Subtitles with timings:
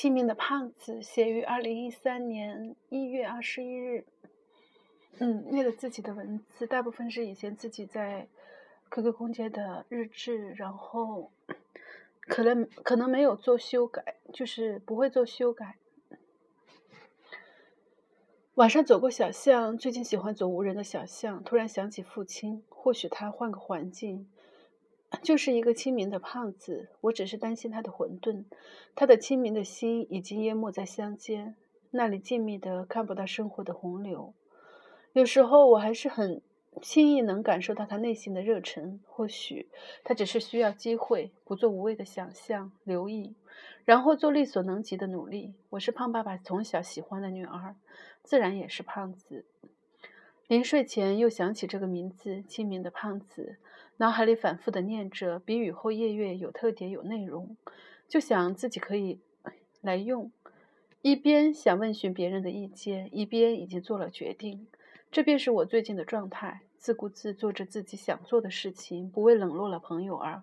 [0.00, 4.06] 清明的胖子写于二零一三年一月二十一日。
[5.18, 8.26] 嗯，为了自己的文字大部分是以前自己在
[8.90, 11.30] QQ 空间的日志，然后
[12.20, 15.76] 可能可能没有做修改，就是不会做修改。
[18.54, 24.26] 晚上走过小巷，最近喜欢走无人的小巷，突然想起父亲，或许他换个环境。
[25.22, 28.44] 就是一个清明的胖子，我只是担心他的混沌，
[28.94, 31.56] 他的清明的心已经淹没在乡间，
[31.90, 34.32] 那里静谧的看不到生活的洪流。
[35.12, 36.40] 有时候我还是很
[36.80, 39.68] 轻易能感受到他内心的热忱，或许
[40.04, 43.34] 他只是需要机会，不做无谓的想象、留意，
[43.84, 45.54] 然后做力所能及的努力。
[45.70, 47.74] 我是胖爸爸从小喜欢的女儿，
[48.22, 49.44] 自然也是胖子。
[50.50, 53.58] 临睡前又想起这个名字“清明的胖子”，
[53.98, 57.56] 脑海里反复的念着，比雨后夜月有特点、有内容，
[58.08, 59.20] 就想自己可以
[59.80, 60.32] 来用。
[61.02, 64.66] 一边想问询别人的意见，一边已经做了决定。
[65.12, 70.42] 这便是我最近的状态：自顾自做着自己想做的事情，不为冷落了朋友而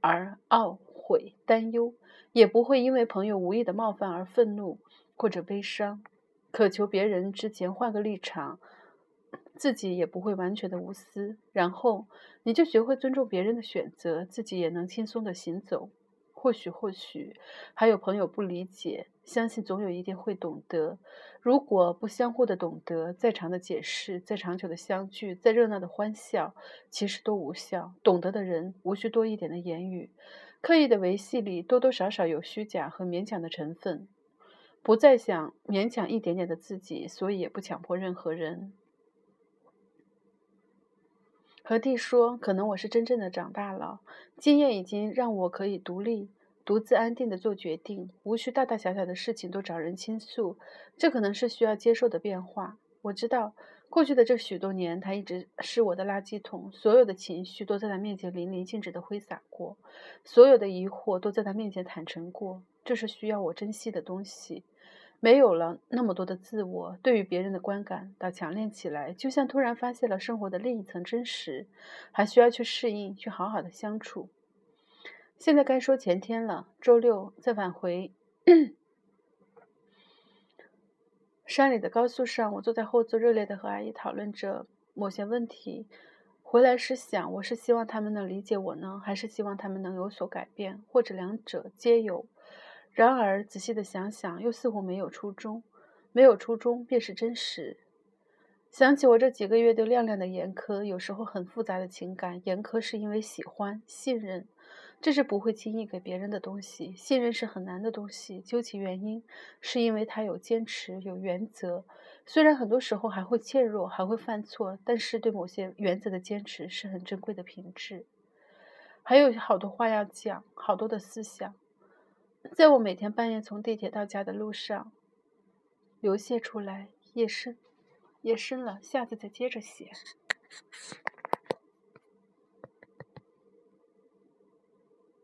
[0.00, 1.94] 而懊悔担忧，
[2.32, 4.80] 也不会因为朋友无意的冒犯而愤怒
[5.14, 6.02] 或者悲伤，
[6.50, 8.58] 渴求别人之前换个立场。
[9.58, 12.06] 自己也不会完全的无私，然后
[12.44, 15.90] 你就学会尊重别人的选择，自己也能轻松的行走。
[16.32, 17.34] 或许，或许
[17.74, 20.96] 还有朋友不理解，相信总有一天会懂得。
[21.40, 26.54] 如果不相互的懂得，再长的解释，再长久的相聚，再热闹的欢笑，
[26.90, 27.92] 其实都无效。
[28.04, 30.10] 懂得的人无需多一点的言语，
[30.60, 34.06] 刻意的维系里多多少少有虚假和勉强的成分。
[34.80, 38.72] 不再想勉强一点点的自己，所以也不强迫任何人。
[41.68, 44.00] 和弟说：“可能我是真正的长大了，
[44.38, 46.30] 经验已经让我可以独立、
[46.64, 50.56] 独自安定的做决定，无需大大小小的事情都找人倾诉。
[50.96, 52.78] 这可能是需要接受的变化。
[53.02, 53.52] 我知道，
[53.90, 59.76] 过去的这许多年，他一直是我的垃圾桶，所有的情绪都在他面前淋漓尽致的挥洒过，
[60.24, 62.62] 所有的疑惑都在他面前坦诚过。
[62.82, 64.64] 这是需要我珍惜的东西。”
[65.20, 71.66] 没有了那么多的自我，对于别人的观感倒强烈起来，就像突然发现了生活的另一层真实，
[72.12, 74.28] 还需要去适应，去好好的相处。
[75.36, 78.12] 现在该说前天了，周六在返回
[81.44, 85.86] 山里的高速上，我坐在后座，热烈的和阿姨讨论着某些问题。
[86.42, 92.24] 回来时想，我是希望他们能理解我呢，还是希望他们能有所改变，或者两者皆有？
[92.98, 95.62] 然而，仔细的想想，又似乎没有初衷。
[96.10, 97.76] 没有初衷，便是真实。
[98.72, 102.42] 想起我这几个月对亮亮的严苛，有时候很复杂的情感。
[102.44, 104.48] 严苛是因为喜欢、信任，
[105.00, 106.92] 这是不会轻易给别人的东西。
[106.96, 108.40] 信任是很难的东西。
[108.40, 109.22] 究其原因，
[109.60, 111.84] 是因为他有坚持、有原则。
[112.26, 118.04] 虽然很多时候还会怯弱，还会犯错，但是对某些原则的坚持是很珍贵的品质。
[119.04, 121.54] 还有好多话要讲，好多的思想。
[122.54, 124.92] 在我每天半夜从地铁到家的路上，
[126.00, 127.56] 流泻出来，夜深，
[128.22, 129.92] 夜深了，下次再接着写。